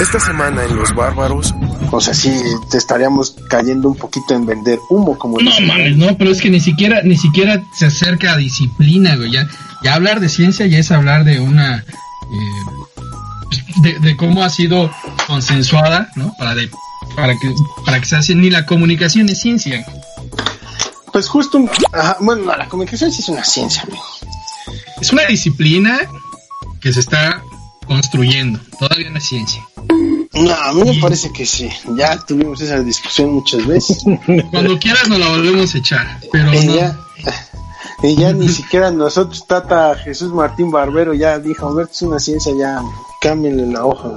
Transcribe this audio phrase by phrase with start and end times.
[0.00, 1.54] Esta semana en Los Bárbaros,
[1.90, 2.32] o sea, sí,
[2.70, 6.50] te estaríamos cayendo un poquito en vender humo, como No mames, no, pero es que
[6.50, 9.30] ni siquiera, ni siquiera se acerca a disciplina, güey.
[9.32, 9.46] Ya,
[9.84, 11.78] ya hablar de ciencia ya es hablar de una.
[11.78, 14.90] eh, de, de cómo ha sido
[15.26, 16.34] consensuada, ¿no?
[16.38, 16.70] Para, de,
[17.16, 17.54] para, que,
[17.84, 18.34] para que se hace.
[18.34, 19.84] Ni la comunicación es ciencia.
[21.12, 24.02] Pues justo, un- ajá, bueno, no, la comunicación sí es una ciencia, amigo.
[25.00, 25.98] Es una disciplina
[26.80, 27.42] que se está
[27.86, 28.58] construyendo.
[28.78, 29.62] Todavía no es ciencia.
[30.34, 31.68] No, a mí me parece que sí.
[31.94, 34.02] Ya tuvimos esa discusión muchas veces.
[34.50, 36.20] Cuando quieras nos la volvemos a echar.
[36.30, 36.74] Pero y no.
[36.74, 36.98] ya,
[38.02, 42.18] y ya ni siquiera nosotros, Tata Jesús Martín Barbero, ya dijo, a ver, es una
[42.18, 42.80] ciencia, ya
[43.20, 44.08] cámbienle la hoja.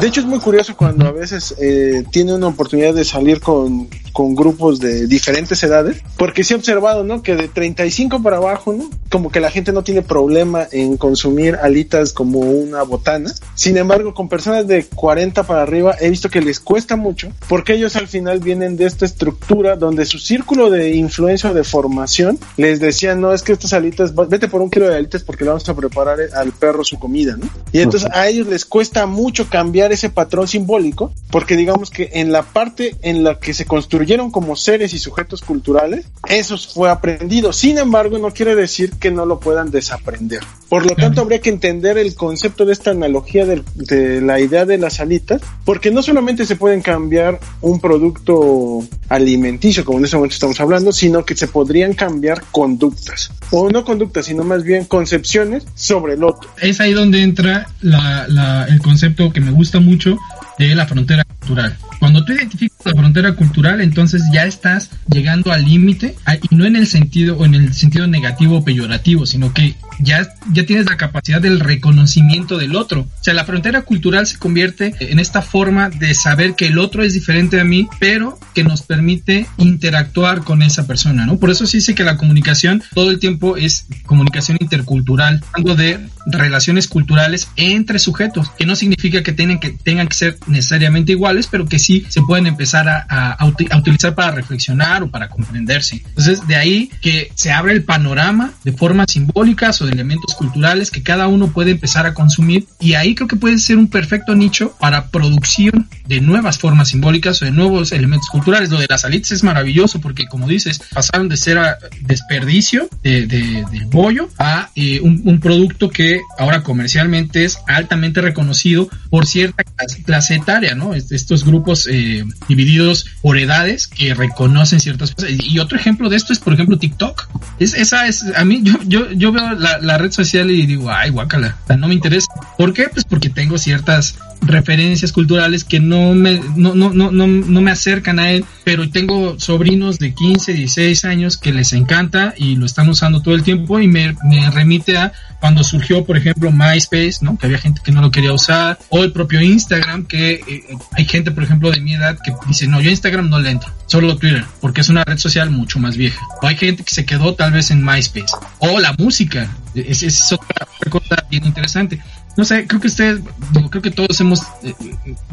[0.00, 3.88] De hecho es muy curioso cuando a veces eh, tiene una oportunidad de salir con,
[4.12, 7.22] con grupos de diferentes edades, porque sí he observado, ¿no?
[7.22, 8.90] Que de 35 para abajo, ¿no?
[9.10, 13.32] Como que la gente no tiene problema en consumir alitas como una botana.
[13.54, 17.74] Sin embargo, con personas de 40 para arriba he visto que les cuesta mucho, porque
[17.74, 22.38] ellos al final vienen de esta estructura donde su círculo de influencia o de formación
[22.56, 25.50] les decían, no, es que estas alitas, vete por un kilo de alitas porque le
[25.50, 27.48] vamos a preparar al perro su comida, ¿no?
[27.72, 32.32] Y entonces a ellos les cuesta mucho cambiar ese patrón simbólico, porque digamos que en
[32.32, 33.64] la parte en la que se
[34.02, 37.52] construyeron como seres y sujetos culturales, eso fue aprendido.
[37.52, 40.40] Sin embargo, no quiere decir que no lo puedan desaprender.
[40.68, 44.78] Por lo tanto, habría que entender el concepto de esta analogía de, la idea de
[44.78, 50.34] las alitas, porque no solamente se pueden cambiar un producto alimenticio, como en este momento
[50.34, 53.30] estamos hablando, sino que se podrían cambiar conductas.
[53.52, 56.50] O no conductas, sino más bien concepciones sobre el otro.
[56.60, 60.16] es ahí donde entra la- la- el concepto que me gusta mucho
[60.58, 61.76] de la frontera cultural.
[61.98, 66.16] Cuando tú identificas la frontera cultural, entonces ya estás llegando al límite,
[66.50, 70.28] y no en el sentido o en el sentido negativo o peyorativo, sino que ya,
[70.52, 73.02] ya tienes la capacidad del reconocimiento del otro.
[73.02, 77.02] O sea, la frontera cultural se convierte en esta forma de saber que el otro
[77.02, 81.38] es diferente a mí, pero que nos permite interactuar con esa persona, ¿no?
[81.38, 86.00] Por eso sí sé que la comunicación todo el tiempo es comunicación intercultural, hablando de
[86.26, 91.66] relaciones culturales entre sujetos, que no significa que que, tengan que ser necesariamente iguales, pero
[91.66, 95.28] que sí se pueden empezar a, a- a uti- a utilizar para reflexionar o para
[95.28, 96.02] comprenderse.
[96.06, 100.90] Entonces, de ahí que se abre el panorama de formas simbólicas o de elementos culturales
[100.90, 104.34] que cada uno puede empezar a consumir y ahí creo que puede ser un perfecto
[104.34, 108.70] nicho para producción de nuevas formas simbólicas o de nuevos elementos culturales.
[108.70, 113.26] Lo de las alitas es maravilloso porque, como dices, pasaron de ser a desperdicio de,
[113.26, 119.26] de- del bollo a eh, un, un producto que ahora comercialmente es altamente reconocido por
[119.26, 119.62] cierta
[120.04, 120.94] clase, etaria, ¿no?
[120.94, 125.30] Est- Estos grupos eh, divididos por edades que reconocen ciertas cosas.
[125.38, 127.28] Y otro ejemplo de esto es, por ejemplo, TikTok.
[127.60, 130.90] Es, esa es, a mí, yo, yo, yo veo la, la red social y digo,
[130.90, 132.26] ay, guácala, no me interesa.
[132.58, 132.88] ¿Por qué?
[132.88, 138.18] Pues porque tengo ciertas referencias culturales que no me, no, no, no, no, me acercan
[138.18, 142.88] a él, pero tengo sobrinos de 15, 16 años que les encanta y lo están
[142.88, 144.14] usando todo el tiempo y me,
[144.52, 147.36] remite a cuando surgió, por ejemplo, MySpace, ¿no?
[147.36, 151.04] Que había gente que no lo quería usar, o el propio Instagram, que eh, hay
[151.04, 154.16] gente, por ejemplo, de mi edad que dice, no, yo Instagram no le entro, solo
[154.16, 156.24] Twitter, porque es una red social mucho más vieja.
[156.42, 158.34] O hay gente que se quedó tal vez en MySpace.
[158.58, 162.00] O la música, es, es otra, otra cosa bien interesante.
[162.34, 163.20] No sé, creo que ustedes,
[163.52, 164.72] digo, creo que todos hemos, eh,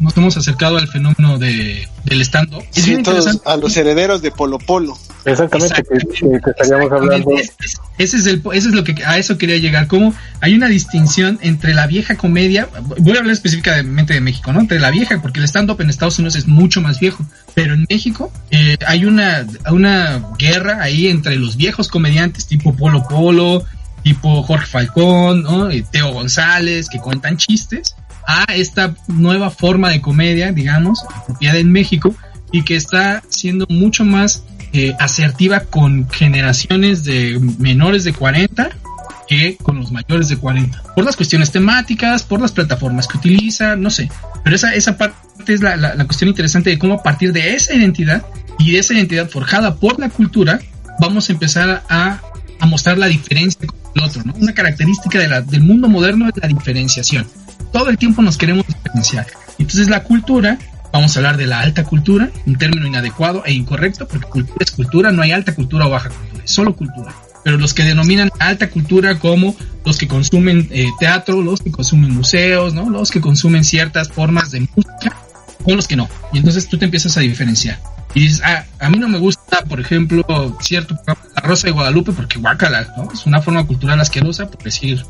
[0.00, 2.62] nos hemos acercado al fenómeno de, del stand-up.
[2.70, 4.98] Sí, todos a los herederos de Polo Polo.
[5.24, 7.30] Exactamente, que, que- que estaríamos hablando.
[7.38, 9.86] Es- es- Ese es el, ese es lo que a eso quería llegar.
[9.86, 12.68] Como hay una distinción entre la vieja comedia,
[12.98, 14.60] voy a hablar específicamente de México, ¿no?
[14.60, 17.24] Entre la vieja, porque el stand-up en Estados Unidos es mucho más viejo,
[17.54, 23.04] pero en México eh, hay una, una guerra ahí entre los viejos comediantes tipo Polo
[23.08, 23.64] Polo,
[24.02, 25.68] tipo Jorge Falcón, ¿no?
[25.90, 27.94] Teo González, que cuentan chistes,
[28.26, 32.14] a esta nueva forma de comedia, digamos, apropiada en México
[32.52, 38.70] y que está siendo mucho más eh, asertiva con generaciones de menores de 40
[39.28, 40.82] que con los mayores de 40.
[40.94, 44.10] Por las cuestiones temáticas, por las plataformas que utiliza, no sé.
[44.42, 45.14] Pero esa, esa parte
[45.54, 48.24] es la, la- la cuestión interesante de cómo a partir de esa identidad
[48.58, 50.60] y de esa identidad forjada por la cultura,
[50.98, 52.20] vamos a empezar a,
[52.58, 53.68] a mostrar la diferencia
[54.02, 54.22] otro.
[54.24, 54.34] ¿no?
[54.34, 57.26] Una característica de la- del mundo moderno es la diferenciación.
[57.72, 59.26] Todo el tiempo nos queremos diferenciar.
[59.58, 60.58] Entonces la cultura
[60.92, 64.72] Vamos a hablar de la alta cultura, un término inadecuado e incorrecto, porque cultura es
[64.72, 67.14] cultura, no hay alta cultura o baja cultura, es solo cultura.
[67.44, 69.54] Pero los que denominan alta cultura como
[69.86, 72.90] los que consumen eh, teatro, los que consumen museos, ¿no?
[72.90, 75.16] los que consumen ciertas formas de música,
[75.64, 76.08] con los que no.
[76.32, 77.78] Y entonces tú te empiezas a diferenciar.
[78.14, 80.24] Y dices, ah, a mí no me gusta, por ejemplo,
[80.60, 83.08] cierto La Rosa de Guadalupe, porque guácala, ¿no?
[83.12, 85.04] Es una forma cultural asquerosa, por decir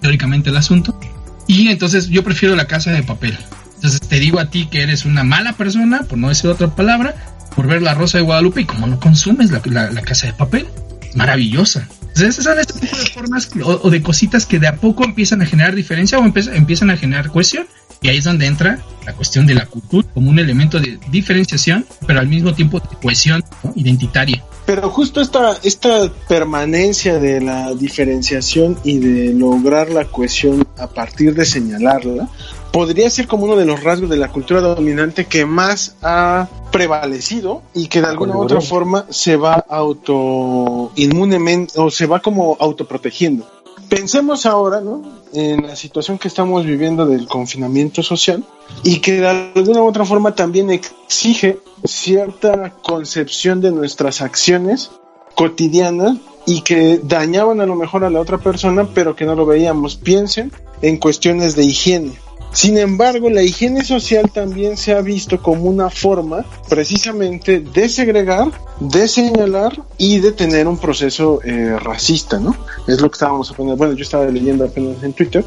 [0.00, 0.98] teóricamente el asunto.
[1.46, 3.36] Y entonces yo prefiero la casa de papel.
[3.76, 7.14] Entonces te digo a ti que eres una mala persona, por no decir otra palabra,
[7.56, 10.66] por ver la Rosa de Guadalupe y como no consumes la, la casa de papel.
[11.14, 11.88] Maravillosa.
[12.14, 16.18] Entonces, son este formas o, de cositas que de a poco empiezan a generar diferencia
[16.18, 17.66] o empiezan a generar cohesión.
[18.02, 21.86] Y ahí es donde entra la cuestión de la cultura como un elemento de diferenciación,
[22.06, 23.42] pero al mismo tiempo de cohesión
[23.74, 24.44] identitaria.
[24.66, 31.34] Pero justo esta, esta permanencia de la diferenciación y de lograr la cohesión a partir
[31.34, 32.28] de señalarla,
[32.72, 37.62] podría ser como uno de los rasgos de la cultura dominante que más ha prevalecido
[37.74, 42.56] y que de alguna u otra forma se va auto inmunemente o se va como
[42.58, 43.61] autoprotegiendo.
[43.94, 45.02] Pensemos ahora, ¿no?
[45.34, 48.42] En la situación que estamos viviendo del confinamiento social
[48.82, 54.90] y que de alguna u otra forma también exige cierta concepción de nuestras acciones
[55.34, 56.16] cotidianas
[56.46, 59.96] y que dañaban a lo mejor a la otra persona, pero que no lo veíamos.
[59.96, 60.50] Piensen
[60.80, 62.12] en cuestiones de higiene
[62.52, 68.48] sin embargo, la higiene social también se ha visto como una forma precisamente de segregar,
[68.78, 72.54] de señalar y de tener un proceso eh, racista, ¿no?
[72.86, 73.78] Es lo que estábamos aprendiendo.
[73.78, 75.44] Bueno, yo estaba leyendo apenas en Twitter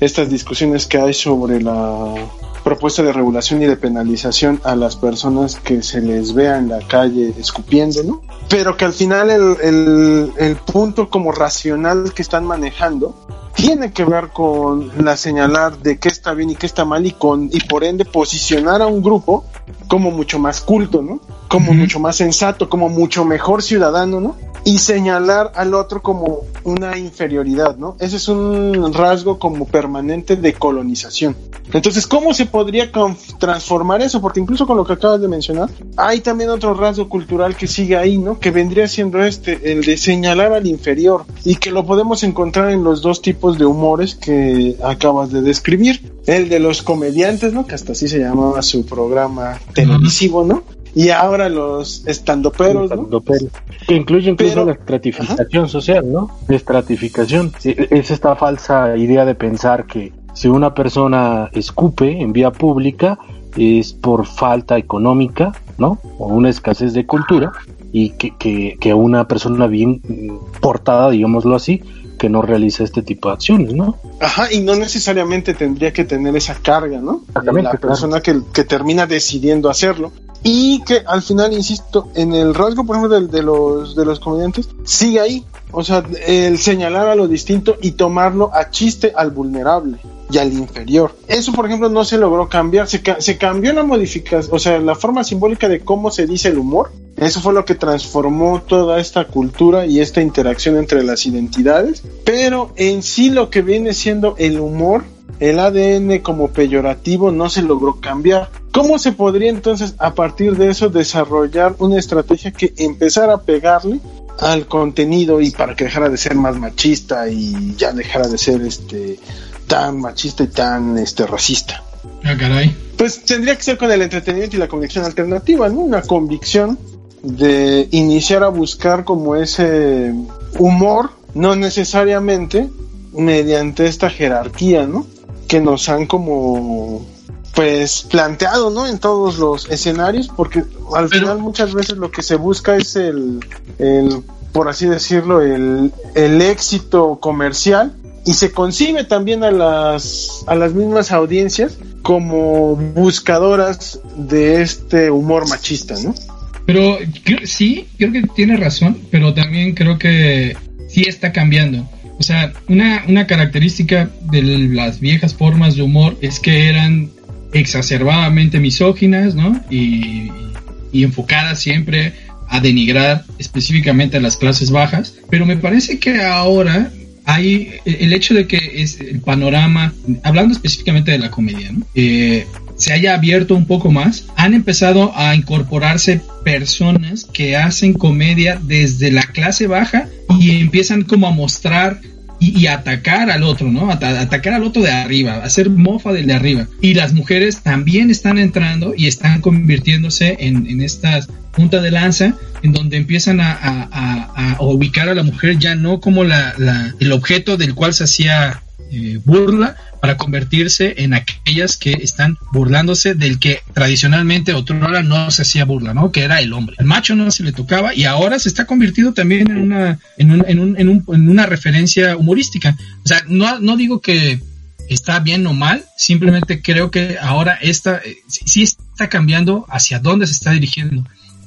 [0.00, 2.14] estas discusiones que hay sobre la
[2.62, 6.78] propuesta de regulación y de penalización a las personas que se les vea en la
[6.86, 8.22] calle escupiendo, ¿no?
[8.48, 13.14] Pero que al final el, el punto como racional que están manejando
[13.54, 17.12] tiene que ver con la señalar de qué está bien y qué está mal y
[17.12, 19.44] con y por ende posicionar a un grupo
[19.88, 21.20] como mucho más culto, ¿no?
[21.48, 24.36] Como mucho más sensato, como mucho mejor ciudadano, ¿no?
[24.64, 27.96] Y señalar al otro como una inferioridad, ¿no?
[28.00, 31.36] Ese es un rasgo como permanente de colonización.
[31.72, 32.90] Entonces, ¿cómo se podría
[33.38, 34.20] transformar eso?
[34.20, 37.96] Porque incluso con lo que acabas de mencionar, hay también otro rasgo cultural que sigue
[37.96, 38.38] ahí, ¿no?
[38.38, 42.84] Que vendría siendo este, el de señalar al inferior y que lo podemos encontrar en
[42.84, 46.12] los dos tipos de humores que acabas de describir.
[46.26, 47.66] El de los comediantes, ¿no?
[47.66, 50.62] Que hasta así se llamaba su programa televisivo, ¿no?
[50.94, 53.08] Y ahora los estandoperos, ¿no?
[53.86, 56.30] Que incluye incluso la estratificación social, ¿no?
[56.48, 57.52] Estratificación.
[57.64, 63.18] Es esta falsa idea de pensar que si una persona escupe en vía pública
[63.56, 65.98] es por falta económica, ¿no?
[66.18, 67.52] O una escasez de cultura
[67.92, 70.00] y que, que, que una persona bien
[70.60, 71.82] portada, digámoslo así,
[72.18, 73.96] que no realiza este tipo de acciones, ¿no?
[74.20, 77.22] Ajá, y no necesariamente tendría que tener esa carga, ¿no?
[77.42, 80.12] La persona que, que, termina decidiendo hacerlo.
[80.44, 84.20] Y que al final, insisto, en el rasgo, por ejemplo, de, de, los, de los
[84.20, 85.44] comediantes, sigue ahí.
[85.72, 89.98] O sea, el señalar a lo distinto y tomarlo a chiste al vulnerable
[90.30, 91.16] y al inferior.
[91.26, 92.86] Eso, por ejemplo, no se logró cambiar.
[92.86, 96.58] Se, se cambió la modificación, o sea, la forma simbólica de cómo se dice el
[96.58, 96.92] humor.
[97.16, 102.02] Eso fue lo que transformó toda esta cultura y esta interacción entre las identidades.
[102.24, 105.04] Pero en sí lo que viene siendo el humor
[105.40, 108.50] el ADN como peyorativo no se logró cambiar.
[108.72, 114.00] ¿Cómo se podría entonces a partir de eso desarrollar una estrategia que empezara a pegarle
[114.40, 118.62] al contenido y para que dejara de ser más machista y ya dejara de ser
[118.62, 119.18] este
[119.66, 121.82] tan machista y tan este racista?
[122.24, 122.74] Ah, caray.
[122.96, 125.80] Pues tendría que ser con el entretenimiento y la convicción alternativa, ¿no?
[125.80, 126.78] Una convicción
[127.22, 130.12] de iniciar a buscar como ese
[130.58, 132.68] humor, no necesariamente
[133.12, 135.06] mediante esta jerarquía, ¿no?
[135.54, 137.06] Que nos han como
[137.54, 138.88] pues planteado, ¿no?
[138.88, 140.64] En todos los escenarios, porque
[140.96, 143.38] al final muchas veces lo que se busca es el,
[143.78, 147.94] el por así decirlo, el, el éxito comercial
[148.26, 155.48] y se concibe también a las, a las mismas audiencias como buscadoras de este humor
[155.48, 156.16] machista, ¿no?
[156.66, 156.98] Pero
[157.44, 160.56] sí, creo que tiene razón, pero también creo que
[160.88, 161.88] sí está cambiando.
[162.24, 167.10] O sea, una, una característica de las viejas formas de humor es que eran
[167.52, 169.62] exacerbadamente misóginas, ¿no?
[169.70, 170.30] Y,
[170.94, 172.14] enfocadas siempre
[172.48, 175.16] a denigrar específicamente a las clases bajas.
[175.28, 176.90] Pero me parece que ahora
[177.26, 181.84] hay el hecho de que es el panorama, hablando específicamente de la comedia, ¿no?
[181.94, 188.58] eh, se haya abierto un poco más, han empezado a incorporarse personas que hacen comedia
[188.62, 190.08] desde la clase baja
[190.40, 192.00] y empiezan como a mostrar
[192.40, 193.90] y, atacar al otro, ¿no?
[193.90, 196.66] atacar al otro de arriba, hacer mofa del de arriba.
[196.80, 202.34] Y las mujeres también están entrando y están convirtiéndose en, en estas punta de lanza
[202.62, 206.54] en donde empiezan a, a, ubicar a la mujer ya no como la,
[206.98, 213.14] el objeto del cual se hacía eh, burla para convertirse en aquellas que están burlándose
[213.14, 216.12] del que tradicionalmente otrora no se hacía burla, ¿no?
[216.12, 216.76] Que era el hombre.
[216.78, 220.30] El macho no se le tocaba y ahora se está convirtiendo también en una, en,
[220.30, 222.76] un, en, un, en, un, en una referencia humorística.
[223.02, 224.42] O sea, no, no digo que
[224.90, 230.26] está bien o mal, simplemente creo que ahora esta, eh, sí está cambiando hacia dónde
[230.26, 231.02] se está dirigiendo.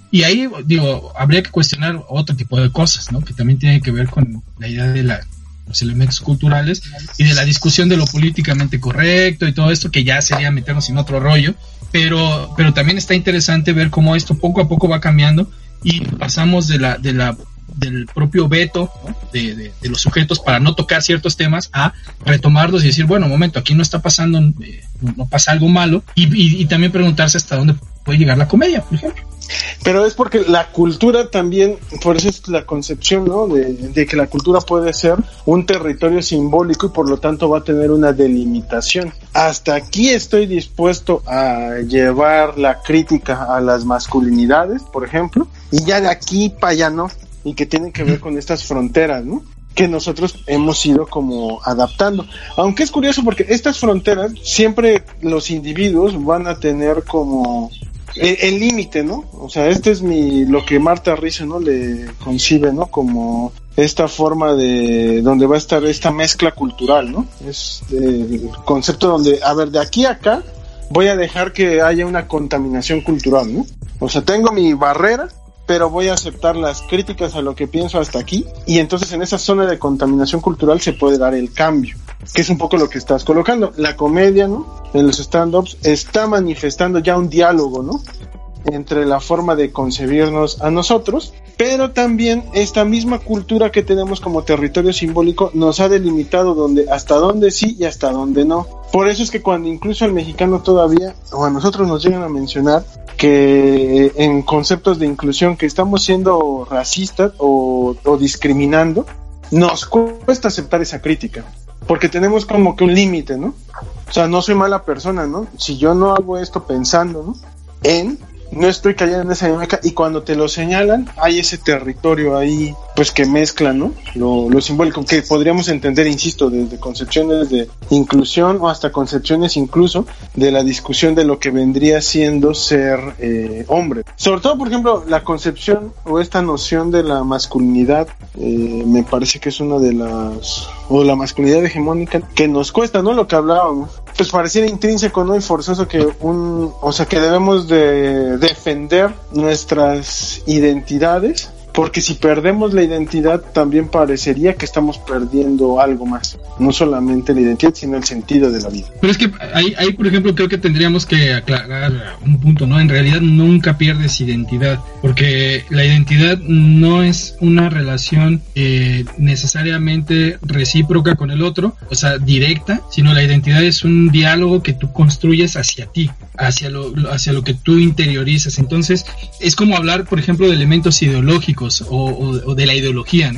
[0.09, 3.21] Y ahí, digo, habría que cuestionar otro tipo de cosas, ¿no?
[3.21, 5.19] Que también tiene que ver con la idea de la,
[5.67, 6.81] los elementos culturales
[7.17, 10.89] y de la discusión de lo políticamente correcto y todo esto, que ya sería meternos
[10.89, 11.53] en otro rollo.
[11.91, 15.49] Pero, pero también está interesante ver cómo esto poco a poco va cambiando
[15.83, 17.37] y pasamos de la, de la
[17.77, 18.91] del propio veto
[19.31, 21.93] de, los sujetos para no tocar ciertos temas a
[22.25, 24.83] retomarlos y decir, bueno, momento, aquí no está pasando, eh,
[25.15, 29.23] no pasa algo malo, y, también preguntarse hasta dónde puede llegar la comedia, por ejemplo.
[29.83, 33.47] Pero es porque la cultura también, por eso es la concepción, ¿no?
[33.47, 37.63] De, que la cultura puede ser un territorio simbólico y por lo tanto va a
[37.63, 39.13] tener una delimitación.
[39.33, 46.01] Hasta aquí estoy dispuesto a llevar la crítica a las masculinidades, por ejemplo, y ya
[46.01, 47.09] de aquí para allá no
[47.43, 49.41] y que tienen que ver con estas fronteras, ¿no?
[49.77, 52.25] que nosotros hemos ido como adaptando.
[52.57, 57.69] Aunque es curioso porque estas fronteras siempre los individuos van a tener como
[58.21, 59.25] el límite, ¿no?
[59.33, 61.59] O sea, este es mi lo que Marta Rizzo, ¿no?
[61.59, 62.87] le concibe, ¿no?
[62.87, 67.27] Como esta forma de donde va a estar esta mezcla cultural, ¿no?
[67.47, 70.43] Es el concepto donde, a ver, de aquí a acá
[70.89, 73.65] voy a dejar que haya una contaminación cultural, ¿no?
[73.99, 75.27] O sea, tengo mi barrera
[75.67, 79.21] pero voy a aceptar las críticas a lo que pienso hasta aquí y entonces en
[79.21, 81.97] esa zona de contaminación cultural se puede dar el cambio,
[82.33, 83.73] que es un poco lo que estás colocando.
[83.75, 84.65] La comedia, ¿no?
[84.93, 88.01] En los stand-ups está manifestando ya un diálogo, ¿no?
[88.67, 94.43] Entre la forma de concebirnos a nosotros, pero también esta misma cultura que tenemos como
[94.43, 98.67] territorio simbólico nos ha delimitado donde, hasta dónde sí y hasta dónde no.
[98.91, 102.29] Por eso es que cuando incluso el mexicano todavía, o a nosotros nos llegan a
[102.29, 102.83] mencionar,
[103.17, 109.05] que en conceptos de inclusión que estamos siendo racistas o, discriminando,
[109.49, 111.43] nos cuesta aceptar esa crítica,
[111.87, 113.55] porque tenemos como que un límite, ¿no?
[114.07, 115.47] O sea, no soy mala persona, ¿no?
[115.57, 117.35] Si yo no hago esto pensando, ¿no?
[117.83, 118.19] En
[118.51, 122.73] no estoy cayendo en esa dinámica y cuando te lo señalan hay ese territorio ahí
[122.95, 128.69] pues que mezcla no lo, simbólico que podríamos entender insisto desde concepciones de inclusión o
[128.69, 134.03] hasta concepciones incluso de la discusión de lo que vendría siendo ser eh, hombre.
[134.15, 138.07] Sobre todo por ejemplo la concepción o esta noción de la masculinidad
[138.39, 143.01] eh, me parece que es una de las o la masculinidad hegemónica que nos cuesta
[143.01, 145.35] no lo que hablábamos pues pareciera intrínseco, ¿no?
[145.35, 152.73] Y forzoso que un, o sea, que debemos de defender nuestras identidades porque si perdemos
[152.73, 158.03] la identidad también parecería que estamos perdiendo algo más, no solamente la identidad, sino el
[158.03, 158.87] sentido de la vida.
[158.99, 162.79] Pero es que ahí, ahí por ejemplo, creo que tendríamos que aclarar un punto, ¿no?
[162.79, 171.13] En realidad nunca pierdes identidad, porque la identidad no es una relación eh, necesariamente recíproca
[171.13, 175.55] con el otro, o sea, directa, sino la identidad es un diálogo que tú construyes
[175.57, 178.57] hacia ti, hacia lo, hacia lo que tú interiorizas.
[178.57, 179.05] Entonces,
[179.39, 183.33] es como hablar, por ejemplo, de elementos ideológicos o, de la ideología.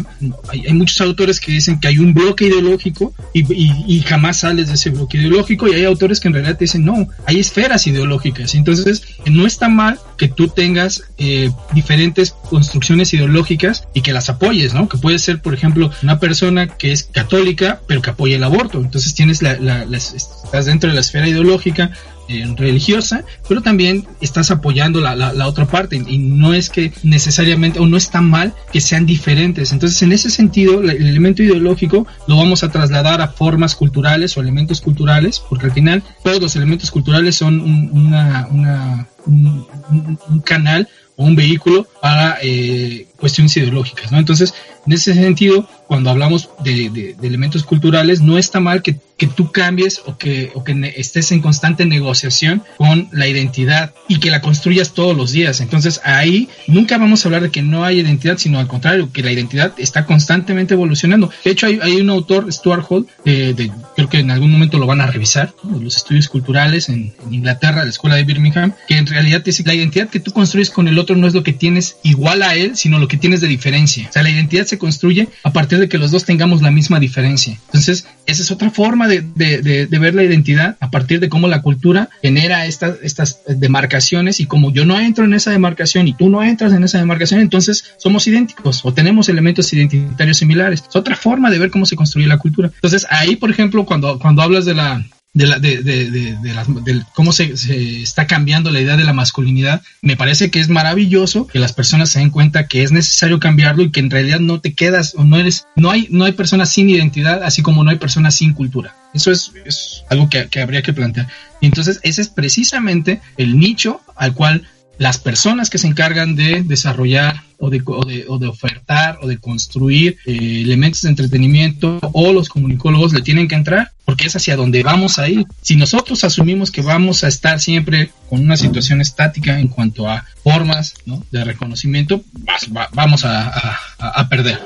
[0.50, 4.89] Hay, muchos autores que dicen que hay un bloque ideológico y, jamás sales de ese
[4.89, 8.55] bloque ideológico y hay autores que en realidad te dicen no, hay esferas ideológicas.
[8.55, 14.74] Entonces no está mal que tú tengas eh, diferentes construcciones ideológicas y que las apoyes,
[14.74, 14.89] ¿no?
[14.89, 18.79] Que puede ser, por ejemplo, una persona que es católica pero que apoya el aborto.
[18.79, 21.91] Entonces tienes estás dentro de la esfera ideológica
[22.29, 27.79] eh, religiosa, pero también estás apoyando la, la, otra parte y no es que necesariamente
[27.79, 29.71] o no está mal que sean diferentes.
[29.71, 34.41] Entonces, en ese sentido, el elemento ideológico lo vamos a trasladar a formas culturales o
[34.41, 40.88] elementos culturales, porque al final todos los elementos culturales son un, una, una, un, canal
[41.15, 44.17] o un vehículo para eh, cuestiones ideológicas, ¿no?
[44.17, 44.53] Entonces,
[44.85, 48.97] en ese sentido, cuando hablamos de, elementos culturales, no está mal que,
[49.35, 54.31] tú cambies o que, o que estés en constante negociación con la identidad y que
[54.31, 55.59] la construyas todos los días.
[55.59, 59.21] Entonces ahí nunca vamos a hablar de que no hay identidad, sino al contrario, que
[59.21, 61.29] la identidad está constantemente evolucionando.
[61.43, 65.01] De hecho, hay, un autor, Stuart Hall, de, creo que en algún momento lo van
[65.01, 69.43] a revisar, los estudios culturales en, en Inglaterra, la escuela de Birmingham, que en realidad
[69.43, 71.97] dice que la identidad que tú construyes con el otro no es lo que tienes
[72.03, 74.07] igual a él, sino lo que tienes de diferencia.
[74.09, 76.99] O sea, la identidad se construye a partir de que los dos tengamos la misma
[76.99, 77.59] diferencia.
[77.65, 82.09] Entonces, esa es otra forma de, ver la identidad a partir de cómo la cultura
[82.21, 86.41] genera estas, estas demarcaciones y como yo no entro en esa demarcación y tú no
[86.43, 90.83] entras en esa demarcación, entonces somos idénticos o tenemos elementos identitarios similares.
[90.87, 92.71] Es otra forma de ver cómo se construye la cultura.
[92.73, 97.31] Entonces, ahí, por ejemplo, cuando, cuando hablas de la de, la, de, de, de, cómo
[97.31, 101.59] se, se, está cambiando la idea de la masculinidad, me parece que es maravilloso que
[101.59, 104.74] las personas se den cuenta que es necesario cambiarlo y que en realidad no te
[104.74, 107.98] quedas o no eres, no hay, no hay personas sin identidad, así como no hay
[107.98, 108.95] personas sin cultura.
[109.13, 111.27] Eso es, es algo que, que habría que plantear.
[111.62, 114.67] Y entonces ese es precisamente el nicho al cual
[115.00, 120.18] las personas que se encargan de desarrollar o de, o de, ofertar o de construir
[120.25, 124.84] eh, elementos de entretenimiento o los comunicólogos le tienen que entrar porque es hacia donde
[124.84, 125.46] vamos a ir.
[125.62, 130.25] Si nosotros asumimos que vamos a estar siempre con una situación estática en cuanto a
[130.44, 130.96] formas
[131.32, 132.22] de reconocimiento,
[132.91, 134.60] vamos a, a perder.